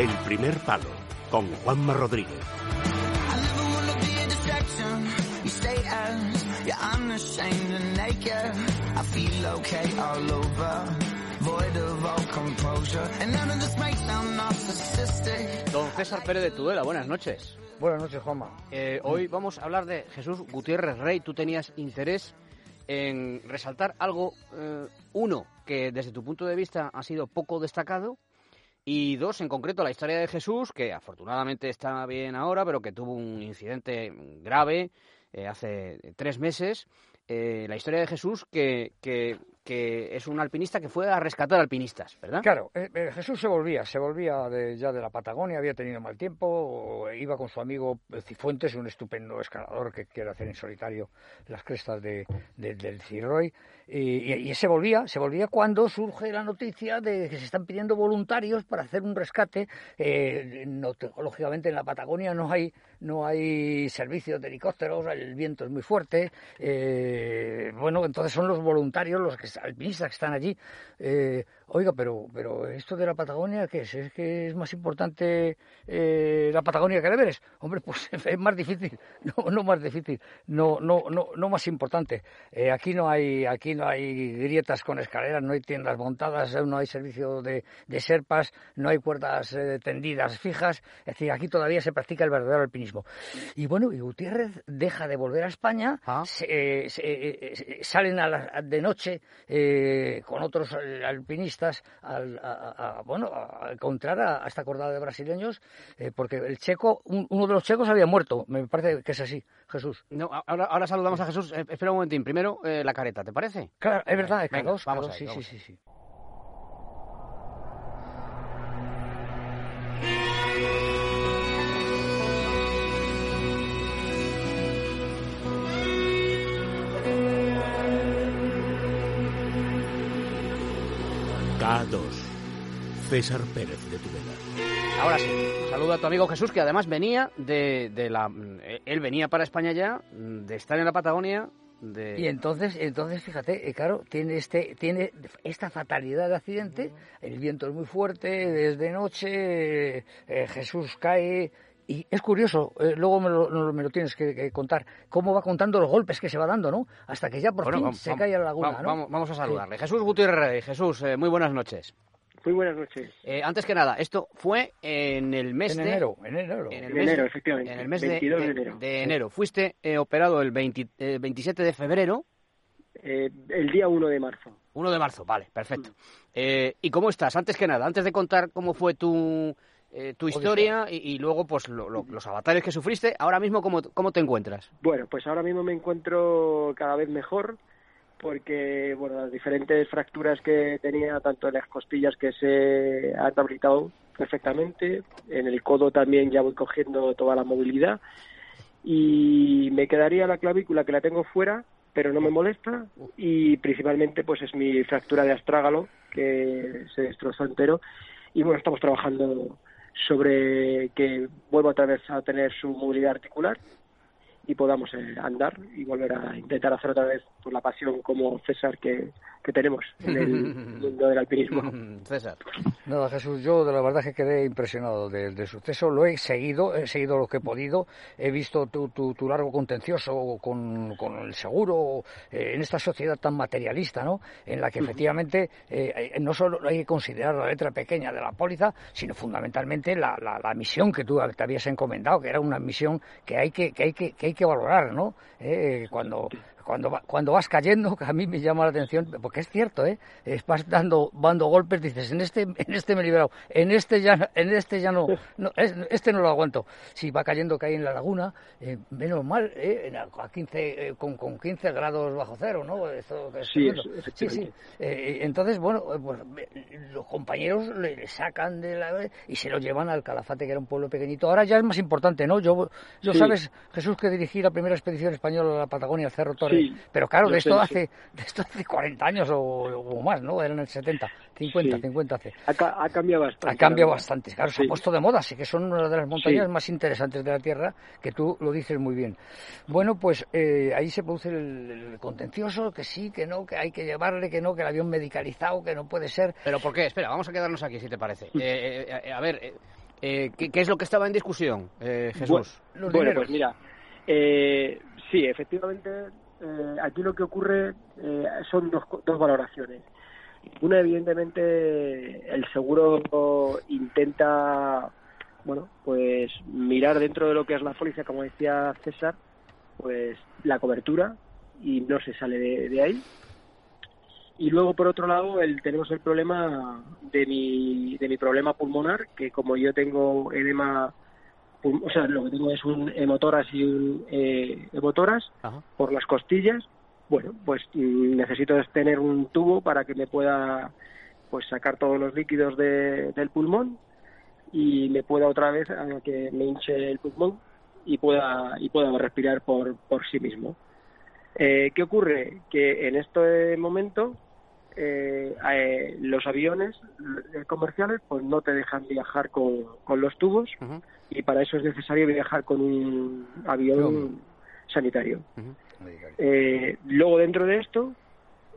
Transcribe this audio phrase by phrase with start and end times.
[0.00, 0.88] El primer palo
[1.30, 2.40] con Juanma Rodríguez.
[15.70, 17.58] Don César Pérez de Tudela, buenas noches.
[17.78, 18.56] Buenas noches, Juanma.
[18.70, 21.20] Eh, hoy vamos a hablar de Jesús Gutiérrez Rey.
[21.20, 22.34] Tú tenías interés
[22.88, 28.16] en resaltar algo, eh, uno, que desde tu punto de vista ha sido poco destacado,
[28.92, 32.90] y dos, en concreto, la historia de Jesús, que afortunadamente está bien ahora, pero que
[32.90, 34.90] tuvo un incidente grave
[35.32, 36.88] eh, hace tres meses.
[37.28, 42.18] la historia de Jesús, que, que, que es un alpinista que fue a rescatar alpinistas,
[42.20, 42.40] ¿verdad?
[42.42, 46.00] Claro, eh, eh, Jesús se volvía, se volvía de, ya de la Patagonia, había tenido
[46.00, 51.10] mal tiempo, iba con su amigo Cifuentes, un estupendo escalador que quiere hacer en solitario
[51.48, 53.52] las crestas de, del Cirroy,
[53.92, 58.64] y, se volvía, se volvía cuando surge la noticia de que se están pidiendo voluntarios
[58.64, 59.66] para hacer un rescate.
[59.98, 60.64] Eh,
[61.16, 65.82] lógicamente en la Patagonia no hay, no hay servicios de helicópteros, el viento es muy
[65.82, 66.30] fuerte.
[67.74, 70.56] bueno, entonces son los voluntarios los que alpinistas que están allí.
[70.98, 73.94] Eh, oiga, pero, pero esto de la Patagonia, ¿qué es?
[73.94, 77.42] ¿Es que es más importante eh, la Patagonia que el Everest?
[77.60, 78.98] Hombre, pues es más difícil,
[79.36, 82.22] no, no más difícil, no, no, no, no más importante.
[82.50, 86.76] Eh, aquí no hay, aquí no hay grietas con escaleras, no hay tiendas montadas, no
[86.76, 90.82] hay servicio de, de serpas, no hay cuerdas tendidas fijas.
[91.00, 93.04] Es decir, aquí todavía se practica el verdadero alpinismo.
[93.54, 96.24] Y bueno, y Gutiérrez deja de volver a España, ah.
[96.24, 101.59] salen a la, de noche eh, con otros alpinistas
[102.02, 105.60] al, a, bueno, a encontrar a, esta cordada de brasileños,
[105.98, 109.44] eh, porque el checo, uno de los checos había muerto, me parece que es así,
[109.68, 110.04] Jesús.
[110.10, 111.52] No, ahora, ahora saludamos a Jesús.
[111.52, 113.70] Eh, espera un momentín, primero la careta, ¿te parece?
[113.78, 115.78] Claro, es verdad, es Venga, vamos sí, sí, sí, sí.
[115.78, 115.99] K2.
[133.10, 135.02] César Pérez de Tudela.
[135.02, 135.28] Ahora sí,
[135.68, 138.30] saludo a tu amigo Jesús, que además venía de, de la...
[138.86, 141.48] Él venía para España ya, de estar en la Patagonia,
[141.80, 142.20] de...
[142.20, 145.10] Y entonces, entonces fíjate, eh, claro, tiene este, tiene
[145.42, 149.98] esta fatalidad de accidente, el viento es muy fuerte, desde noche,
[150.28, 151.50] eh, Jesús cae,
[151.88, 155.80] y es curioso, eh, luego me lo, me lo tienes que, contar, cómo va contando
[155.80, 156.86] los golpes que se va dando, ¿no?
[157.08, 159.08] Hasta que ya por fin se cae a la laguna, ¿no?
[159.08, 159.78] Vamos, a saludarle.
[159.78, 161.92] Jesús Gutiérrez, Jesús, eh, muy buenas noches.
[162.44, 163.10] Muy buenas noches.
[163.22, 165.82] Eh, antes que nada, esto fue en el mes de...
[165.82, 166.16] enero.
[166.24, 167.72] En enero, en el mes, enero, efectivamente.
[167.72, 169.30] En el mes de, enero.
[169.30, 172.24] Fuiste operado el 27 de febrero.
[173.02, 174.50] el día 1 de marzo.
[174.72, 175.90] 1 de marzo, vale, perfecto.
[176.34, 176.70] Mm.
[176.80, 177.36] ¿Y cómo estás?
[177.36, 179.54] Antes que nada, antes de contar cómo fue tu
[179.92, 183.16] eh, tu historia y, luego pues los avatares que sufriste.
[183.18, 184.70] Ahora mismo, ¿cómo, ¿cómo te encuentras?
[184.82, 187.58] Bueno, pues ahora mismo me encuentro cada vez mejor
[188.20, 193.90] porque bueno las diferentes fracturas que tenía tanto en las costillas que se han rehabilitado
[194.16, 198.00] perfectamente en el codo también ya voy cogiendo toda la movilidad
[198.84, 202.86] y me quedaría la clavícula que la tengo fuera pero no me molesta
[203.16, 207.80] y principalmente pues es mi fractura de astrágalo que se destrozó entero
[208.34, 209.58] y bueno estamos trabajando
[210.06, 213.58] sobre que vuelva otra vez a tener su movilidad articular
[214.50, 218.40] y podamos eh, andar y volver a intentar hacer otra vez por la pasión como
[218.40, 219.12] César que,
[219.42, 220.28] que tenemos en el
[220.82, 221.62] mundo del alpinismo.
[222.04, 222.36] César.
[222.86, 225.90] Nada, Jesús, yo de la verdad que quedé impresionado del, suceso.
[225.90, 227.86] Lo he seguido, he seguido lo que he podido.
[228.18, 233.34] He visto tu, tu, largo contencioso con, con el seguro eh, en esta sociedad tan
[233.34, 234.20] materialista, ¿no?
[234.44, 238.32] En la que efectivamente eh, no solo hay que considerar la letra pequeña de la
[238.32, 242.58] póliza, sino fundamentalmente la, la, la misión que tú te habías encomendado, que era una
[242.58, 245.14] misión que hay que, que, hay que, que, hay que valorar, ¿no?
[245.38, 246.28] Eh, cuando
[246.70, 249.98] cuando, cuando vas cayendo, que a mí me llama la atención, porque es cierto, ¿eh?
[250.46, 254.30] vas dando, dando golpes, dices, en este, en este me he liberado, en este ya,
[254.36, 256.66] en este ya no, no este no lo aguanto.
[256.94, 259.92] Si va cayendo, cae en la laguna, eh, menos mal, ¿eh?
[259.96, 262.84] a 15, eh, con, con 15 grados bajo cero, ¿no?
[263.42, 263.70] sí,
[264.14, 264.50] sí, sí.
[264.78, 266.20] Eh, entonces, bueno, pues,
[266.92, 270.66] los compañeros le, sacan de la y se lo llevan al Calafate, que era un
[270.66, 271.28] pueblo pequeñito.
[271.28, 272.38] Ahora ya es más importante, ¿no?
[272.38, 272.70] Yo,
[273.02, 276.59] yo sabes, Jesús, que dirigí la primera expedición española a la Patagonia, al Cerro Torres,
[276.92, 280.42] pero claro, de esto, hace, de esto hace 40 años o, más, ¿no?
[280.42, 282.32] Eran el 70, 50, 50 hace.
[282.46, 283.54] Ha, cambiado bastante.
[283.54, 286.08] Ha cambiado bastante, claro, se ha puesto de moda, sí que son una de las
[286.08, 289.16] montañas más interesantes de la Tierra, que tú lo dices muy bien.
[289.66, 293.84] Bueno, pues eh, ahí se produce el, contencioso, que sí, que no, que hay que
[293.84, 296.34] llevarle, que no, que el avión medicalizado, que no puede ser.
[296.44, 296.86] ¿Pero por qué?
[296.86, 298.26] Espera, vamos a quedarnos aquí, si te parece.
[298.26, 299.54] Eh, eh, a ver
[300.02, 302.60] Eh, ¿qué, es lo que estaba en discusión, eh, Jesús?
[302.74, 303.54] Bueno, pues mira,
[304.06, 304.80] eh,
[305.10, 305.90] sí, efectivamente,
[306.40, 309.82] eh, aquí lo que ocurre eh, son dos, dos valoraciones.
[310.62, 314.90] Una, evidentemente, el seguro intenta,
[315.44, 319.14] bueno, pues mirar dentro de lo que es la póliza, como decía César,
[319.76, 321.16] pues la cobertura
[321.62, 323.02] y no se sale de, ahí.
[324.38, 329.08] Y luego, por otro lado, el, tenemos el problema de mi, de mi problema pulmonar,
[329.14, 330.94] que como yo tengo edema,
[331.62, 335.30] o sea, lo que tengo es un hemotoras y un eh, hemotoras
[335.76, 336.64] por las costillas,
[337.08, 340.70] bueno, pues mm, necesito tener un tubo para que me pueda
[341.30, 343.78] pues sacar todos los líquidos del pulmón
[344.52, 347.38] y me pueda otra vez a que me hinche el pulmón
[347.84, 350.56] y pueda y pueda respirar por, por sí mismo.
[351.36, 352.42] Eh, ¿Qué ocurre?
[352.50, 354.16] Que en este momento
[354.76, 356.76] eh, eh, los aviones
[357.46, 360.50] comerciales pues no te dejan viajar con, con los tubos
[361.10, 364.20] y para eso es necesario viajar con un avión
[364.72, 365.20] sanitario.
[366.86, 367.94] luego dentro de esto,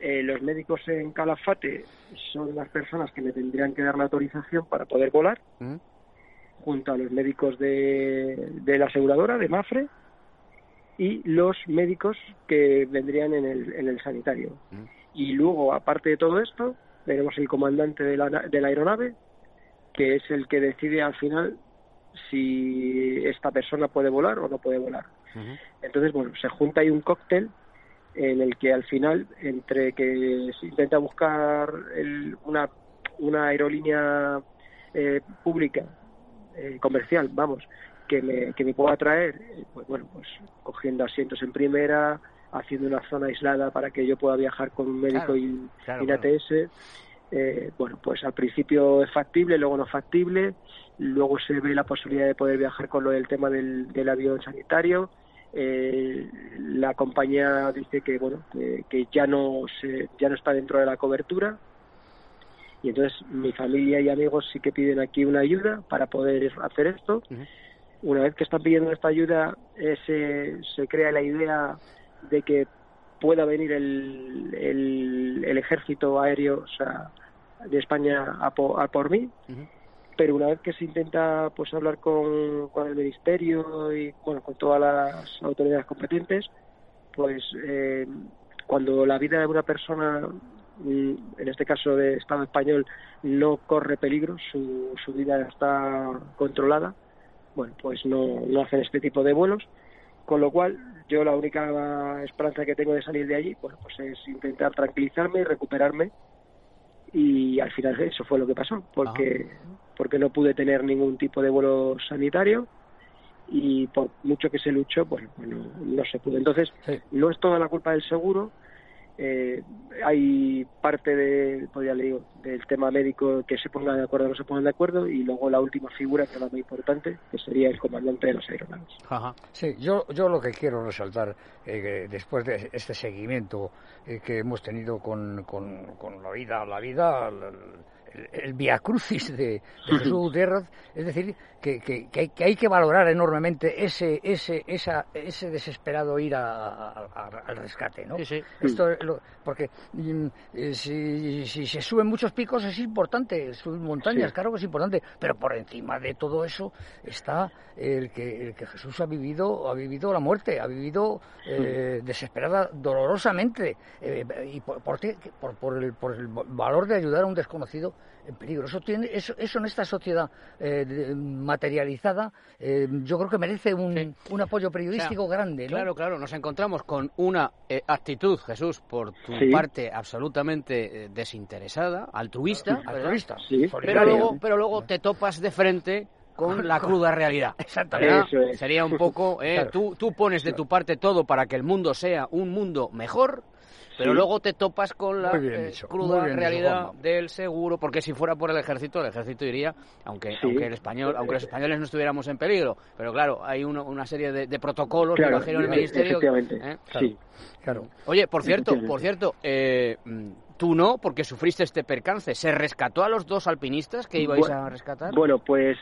[0.01, 1.85] los médicos en Calafate
[2.31, 5.39] son las personas que me tendrían que dar la autorización para poder volar,
[6.59, 9.87] junto a los médicos de, de la aseguradora, de Mafre,
[10.97, 12.17] y los médicos
[12.47, 14.57] que vendrían en el, en el sanitario.
[15.13, 16.75] Y luego, aparte de todo esto,
[17.05, 19.13] tenemos el comandante de la, de la aeronave,
[19.93, 21.57] que es el que decide al final
[22.29, 25.05] si esta persona puede volar o no puede volar.
[25.81, 27.49] Entonces, bueno, se junta ahí un cóctel
[28.15, 32.69] en el que al final, entre que se intenta buscar el, una,
[33.17, 34.39] una aerolínea
[34.93, 35.83] eh, pública,
[36.55, 37.63] eh, comercial, vamos,
[38.07, 39.41] que me, que me pueda traer,
[39.73, 40.27] pues bueno, pues
[40.61, 42.19] cogiendo asientos en primera,
[42.53, 46.69] haciendo una zona aislada para que yo pueda viajar con un médico y, ATS.
[47.31, 50.53] Eh, bueno, pues al principio es factible, luego no es factible,
[50.99, 54.41] luego se ve la posibilidad de poder viajar con lo del tema del, del avión
[54.41, 55.09] sanitario.
[55.53, 56.29] Eh,
[56.59, 58.43] la compañía dice que bueno
[58.89, 61.59] que, ya no se, ya no está dentro de la cobertura
[62.81, 66.87] y entonces mi familia y amigos sí que piden aquí una ayuda para poder hacer
[66.87, 67.21] esto
[68.03, 71.77] una vez que están pidiendo esta ayuda, eh, se, crea la idea
[72.29, 72.67] de que
[73.19, 76.65] pueda venir el, el, ejército aéreo
[77.65, 79.29] de España a, por mí.
[80.17, 84.55] Pero una vez que se intenta pues hablar con, con el ministerio y bueno con
[84.55, 86.45] todas las autoridades competentes,
[87.15, 88.05] pues eh,
[88.67, 90.27] cuando la vida de una persona,
[90.77, 92.85] mm, en este caso de Estado español,
[93.23, 96.93] no corre peligro, su, su vida está controlada,
[97.55, 99.63] bueno, pues no, no hacen este tipo de vuelos,
[100.25, 100.77] con lo cual
[101.07, 105.41] yo la única esperanza que tengo de salir de allí, bueno, pues es intentar tranquilizarme
[105.41, 106.11] y recuperarme.
[107.11, 109.47] Y al final eso fue lo que pasó, porque
[109.95, 112.67] porque no pude tener ningún tipo de vuelo sanitario
[113.47, 116.37] y por mucho que se luchó, pues bueno, no se pudo.
[116.37, 116.71] Entonces,
[117.11, 118.51] no es toda la culpa del seguro,
[119.17, 119.61] eh,
[120.03, 124.29] hay parte de, pues le digo, del tema médico que se ponga de acuerdo o
[124.29, 127.19] no se pongan de acuerdo y luego la última figura que es la más importante
[127.29, 128.89] que sería el comandante de los aeronaves.
[129.51, 133.71] Sí, yo, yo lo que quiero resaltar eh, después de este seguimiento
[134.07, 137.29] eh, que hemos tenido con, con, con la vida, la vida,
[138.31, 140.65] el, via crucis de, Jesús Gutiérrez,
[140.95, 146.35] es decir, que, que, que, hay, que valorar enormemente ese, ese, esa, ese desesperado ir
[146.35, 148.17] al rescate, ¿no?
[148.17, 148.89] Esto,
[149.43, 154.57] porque mm, eh, si, si, se suben muchos picos es importante, subir montañas, claro que
[154.57, 159.05] es importante, pero por encima de todo eso está el que, el que Jesús ha
[159.05, 164.99] vivido, ha vivido la muerte, ha vivido eh, desesperada, dolorosamente, eh, y por, por,
[165.55, 167.93] por, el, por el valor de ayudar a un desconocido
[168.27, 168.65] en peligro.
[168.65, 170.29] Eso, tiene, eso, eso en esta sociedad
[170.59, 175.67] eh, materializada eh, yo creo que merece un, un apoyo periodístico grande.
[175.67, 182.81] Claro, claro, nos encontramos con una eh, actitud, Jesús, por tu parte absolutamente desinteresada, altruista,
[182.85, 183.37] altruista
[183.81, 187.53] pero, luego, pero luego te topas de frente con la cruda realidad.
[187.57, 188.55] Exactamente.
[188.55, 189.39] Sería un poco,
[189.71, 193.43] tú, tú pones de tu parte todo para que el mundo sea un mundo mejor
[193.97, 198.49] pero luego te topas con la eh, cruda realidad del seguro, porque si fuera por
[198.51, 199.73] el ejército, el ejército iría,
[200.05, 204.05] aunque, aunque el español, aunque los españoles no estuviéramos en peligro, pero claro, hay una
[204.05, 206.19] serie de, protocolos que bajaron el ministerio.
[206.21, 206.77] ¿eh?
[206.99, 207.17] Sí,
[207.63, 207.87] claro.
[208.05, 209.97] Oye, por cierto, por cierto, eh,
[210.57, 212.33] tú no, porque sufriste este percance.
[212.35, 215.13] ¿Se rescató a los dos alpinistas que ibais a rescatar?
[215.13, 215.77] Bueno, pues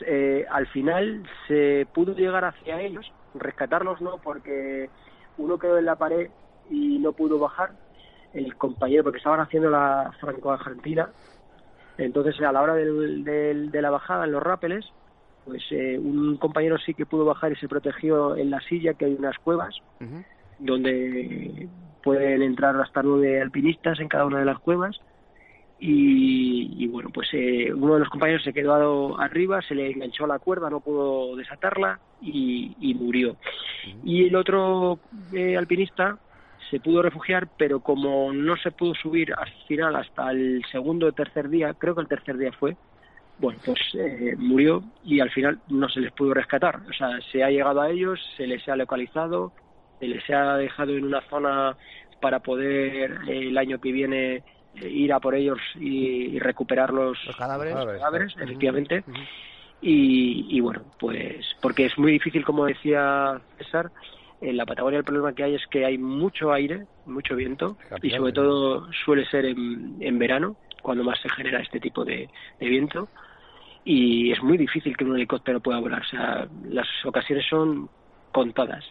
[0.50, 4.90] al final se pudo llegar hacia ellos, rescatarlos no, porque
[5.38, 6.30] uno quedó en la pared
[6.70, 7.72] y no pudo bajar
[8.34, 11.10] el compañero, porque estaban haciendo la franco-argentina.
[11.98, 14.84] Entonces, a la hora del, de la bajada en los rápeles,
[15.44, 19.06] pues eh, un compañero sí que pudo bajar y se protegió en la silla, que
[19.06, 19.74] hay unas cuevas,
[20.58, 21.68] donde
[22.02, 25.00] pueden entrar hasta nueve alpinistas en cada una de las cuevas.
[25.84, 30.38] Y, bueno, pues eh, uno de los compañeros se quedó arriba, se le enganchó la
[30.38, 33.36] cuerda, no pudo desatarla y, murió.
[34.04, 35.00] Y el otro
[35.32, 36.18] eh, alpinista
[36.72, 41.12] se pudo refugiar, pero como no se pudo subir al final hasta el segundo o
[41.12, 42.78] tercer día, creo que el tercer día fue,
[43.38, 46.80] bueno, pues eh, murió y al final no se les pudo rescatar.
[46.88, 49.52] O sea, se ha llegado a ellos, se les ha localizado,
[50.00, 51.76] se les ha dejado en una zona
[52.22, 57.18] para poder eh, el año que viene eh, ir a por ellos y, recuperar los,
[57.36, 59.04] cadáveres, efectivamente.
[59.82, 63.90] y, bueno, pues porque es muy difícil, como decía César,
[64.42, 68.10] en la Patagonia el problema que hay es que hay mucho aire, mucho viento y
[68.10, 73.08] sobre todo suele ser en, en verano cuando más se genera este tipo de viento
[73.84, 76.02] y es muy difícil que un helicóptero pueda volar.
[76.02, 77.88] O sea, las ocasiones son
[78.30, 78.84] contadas.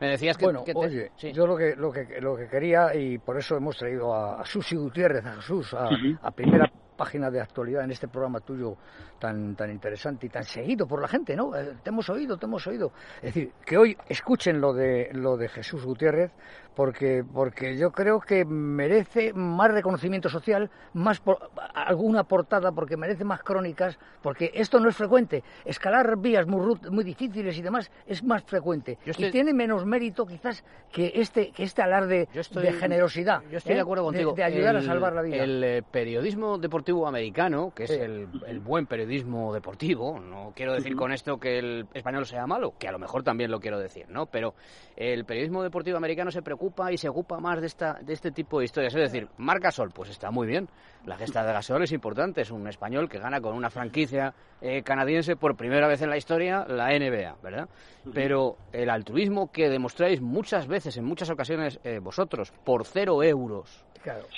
[0.00, 3.36] Me decías que, bueno, oye, yo lo que, lo que lo que quería y por
[3.36, 8.08] eso hemos traído a, Susi Gutiérrez, a Jesús, a primera página de actualidad en este
[8.08, 8.76] programa tuyo
[9.18, 11.54] tan, tan interesante y tan seguido por la gente, ¿no?
[11.56, 12.92] Eh, te hemos oído, te hemos oído.
[13.16, 16.32] Es decir, que hoy escuchen lo de, lo de Jesús Gutiérrez,
[16.76, 21.22] porque, porque yo creo que merece más reconocimiento social, más
[21.74, 25.42] alguna portada, porque merece más crónicas, porque esto no es frecuente.
[25.64, 28.98] Escalar vías muy, muy difíciles y demás es más frecuente.
[29.06, 30.62] Y tiene menos mérito quizás
[30.92, 33.42] que este, que este alarde de generosidad.
[33.50, 33.82] Yo estoy de ¿eh?
[33.82, 34.34] acuerdo contigo.
[34.34, 35.36] De, ayudar a salvar la vida.
[35.36, 40.20] El eh, periodismo deportivo americano, que es el, el buen periodismo deportivo.
[40.20, 43.50] No quiero decir con esto que el español sea malo, que a lo mejor también
[43.50, 44.26] lo quiero decir, ¿no?
[44.26, 44.54] Pero
[44.96, 48.58] el periodismo deportivo americano se preocupa y se ocupa más de esta de este tipo
[48.58, 48.94] de historias.
[48.94, 50.68] Es decir, Marca Sol, pues está muy bien.
[51.04, 52.40] La gesta de Gasol es importante.
[52.40, 56.16] Es un español que gana con una franquicia eh, canadiense por primera vez en la
[56.16, 57.68] historia la NBA, ¿verdad?
[58.12, 63.84] Pero el altruismo que demostráis muchas veces, en muchas ocasiones, eh, vosotros, por cero euros,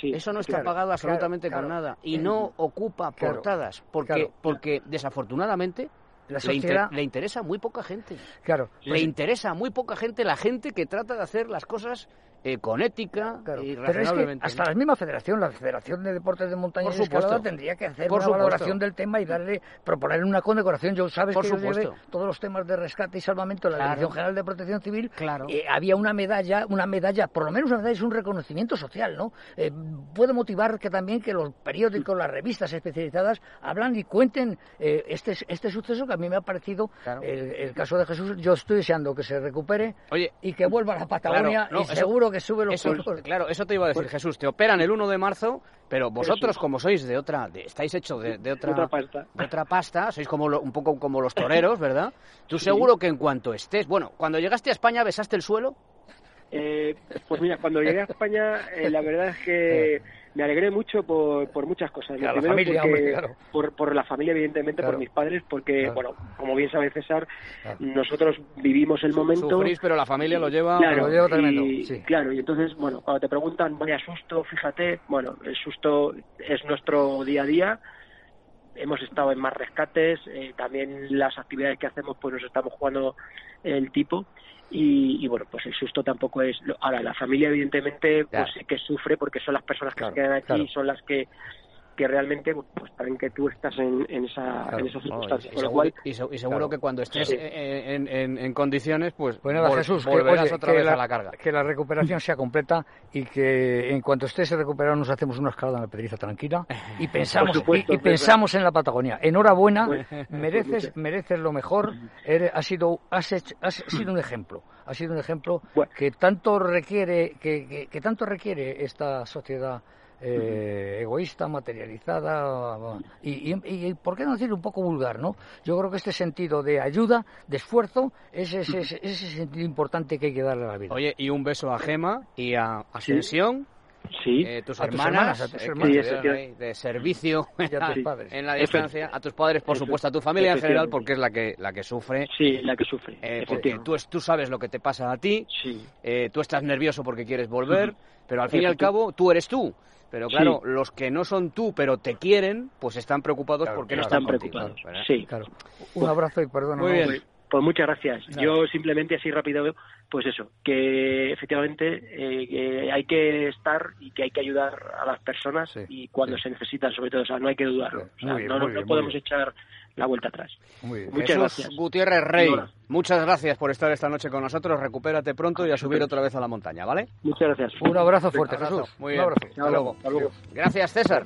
[0.01, 5.89] eso no está pagado absolutamente con nada y no ocupa portadas porque, porque desafortunadamente
[6.29, 8.15] le, interesa muy poca gente.
[8.43, 8.69] Claro.
[8.83, 12.07] Le interesa muy poca gente la gente que trata de hacer las cosas
[12.41, 16.49] eh, con ética y Pero es que hasta la misma federación, la Federación de Deportes
[16.49, 20.41] de Montaña y Escalada, tendría que hacer una valoración del tema y darle, proponer una
[20.41, 20.95] condecoración.
[20.95, 24.35] Yo sabes que yo todos los temas de rescate y salvamento en la Dirección General
[24.35, 25.09] de Protección Civil.
[25.09, 25.47] Claro.
[25.49, 29.17] Eh, había una medalla, una medalla, por lo menos una medalla es un reconocimiento social,
[29.17, 29.33] ¿no?
[29.57, 29.69] Eh,
[30.15, 35.71] puede motivar que también que los periódicos, las revistas especializadas hablan y cuenten este, este
[35.71, 36.89] suceso que a mí me ha parecido
[37.21, 38.37] el, caso de Jesús.
[38.37, 39.95] Yo estoy deseando que se recupere
[40.41, 42.93] y que vuelva a la Patagonia y seguro que sube los eso,
[43.23, 44.37] Claro, eso te iba a decir, pues Jesús.
[44.37, 48.51] Te operan el 1 de marzo, pero vosotros, como sois de otra, estáis hechos de,
[48.51, 49.27] otra, pasta.
[49.33, 52.13] de otra pasta, sois como un poco como los toreros, ¿verdad?
[52.47, 55.75] Tú seguro que en cuanto estés, bueno, cuando llegaste a España, besaste el suelo.
[56.51, 56.95] Eh,
[57.27, 60.01] pues mira, cuando llegué a España, eh, la verdad es que
[60.33, 62.19] me alegré mucho por, por muchas cosas.
[62.19, 62.83] la familia,
[63.51, 67.27] por, por la familia, evidentemente, por mis padres, porque, bueno, como bien sabe César,
[67.79, 69.49] nosotros vivimos el momento.
[69.49, 71.63] Sufrís, pero la familia lo lleva, claro, lo lleva tremendo.
[71.63, 76.63] Y, Claro, y entonces, bueno, cuando te preguntan, vaya susto, fíjate, bueno, el susto es
[76.65, 77.79] nuestro día a día.
[78.75, 83.15] Hemos estado en más rescates, eh, también las actividades que hacemos, pues nos estamos jugando
[83.63, 84.25] el tipo
[84.71, 86.57] y, bueno, pues el susto tampoco es...
[86.81, 90.33] Ahora, la familia evidentemente pues sí que sufre porque son las personas que se quedan
[90.33, 91.27] aquí, son las que
[91.99, 95.53] que realmente pues saben que tú estás en, en esa en esas circunstancias
[96.05, 100.95] y, seguro, que cuando estés en, en, condiciones pues bueno Jesús volverás otra vez a
[100.95, 101.31] la carga.
[101.31, 105.79] que la recuperación sea completa y que en cuanto estés recuperado nos hacemos una escalada
[105.79, 106.65] en la pedriza tranquila
[106.99, 109.19] y pensamos y, pensamos en la Patagonia.
[109.21, 111.95] Enhorabuena pues, mereces mereces lo mejor.
[112.23, 113.25] Eres, has sido has,
[113.87, 114.63] sido un ejemplo.
[114.85, 115.61] Ha sido un ejemplo
[115.97, 119.81] que tanto requiere que, que tanto requiere esta sociedad
[120.21, 125.19] eh, egoísta, materializada y, y, ¿por qué no decir un poco vulgar?
[125.19, 125.35] ¿no?
[125.63, 130.33] Yo creo que este sentido de ayuda, de esfuerzo, es ese, sentido importante que hay
[130.33, 130.93] que darle a la vida.
[130.93, 133.67] Oye, y un beso a Gema y a Ascensión.
[133.69, 133.78] Sí.
[134.25, 140.11] Eh, tus, hermanas, eh, de servicio en, la, distancia, a tus padres, por supuesto, a
[140.11, 142.27] tu familia en general, porque es la que la que sufre.
[142.37, 143.17] Sí, la que sufre.
[143.47, 145.83] porque tú, tú sabes lo que te pasa a ti, sí.
[146.31, 147.93] tú estás nervioso porque quieres volver,
[148.27, 149.73] pero al fin y al cabo tú eres tú.
[150.11, 154.01] Pero claro, los que no son tú, pero te quieren, pues están preocupados porque no
[154.01, 154.81] están, preocupados.
[155.05, 155.45] Sí, claro.
[155.93, 156.79] Un abrazo y perdón.
[156.79, 157.21] Muy bien.
[157.49, 158.27] Pues muchas gracias.
[158.39, 159.75] Yo simplemente así rápido,
[160.09, 165.05] pues eso, que efectivamente eh, que hay que estar y que hay que ayudar a
[165.05, 168.03] las personas y cuando se necesitan, sobre todo, o sea, no hay que dudarlo.
[168.03, 169.53] O sea, no, no podemos echar
[169.95, 170.51] la vuelta atrás.
[170.83, 171.69] Muchas gracias.
[171.75, 172.49] Gutiérrez Rey,
[172.87, 174.79] muchas gracias por estar esta noche con nosotros.
[174.79, 177.07] Recupérate pronto y a subir otra vez a la montaña, ¿vale?
[177.23, 177.81] Muchas gracias.
[177.81, 178.95] Un abrazo fuerte, Jesús.
[178.99, 179.25] Muy bien.
[179.25, 179.95] Hasta luego.
[180.53, 181.25] Gracias, César.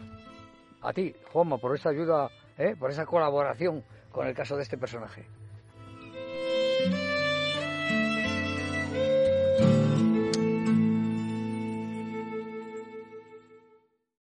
[0.82, 2.76] A ti, Juanma, por esa ayuda, ¿eh?
[2.78, 5.26] por esa colaboración con el caso de este personaje.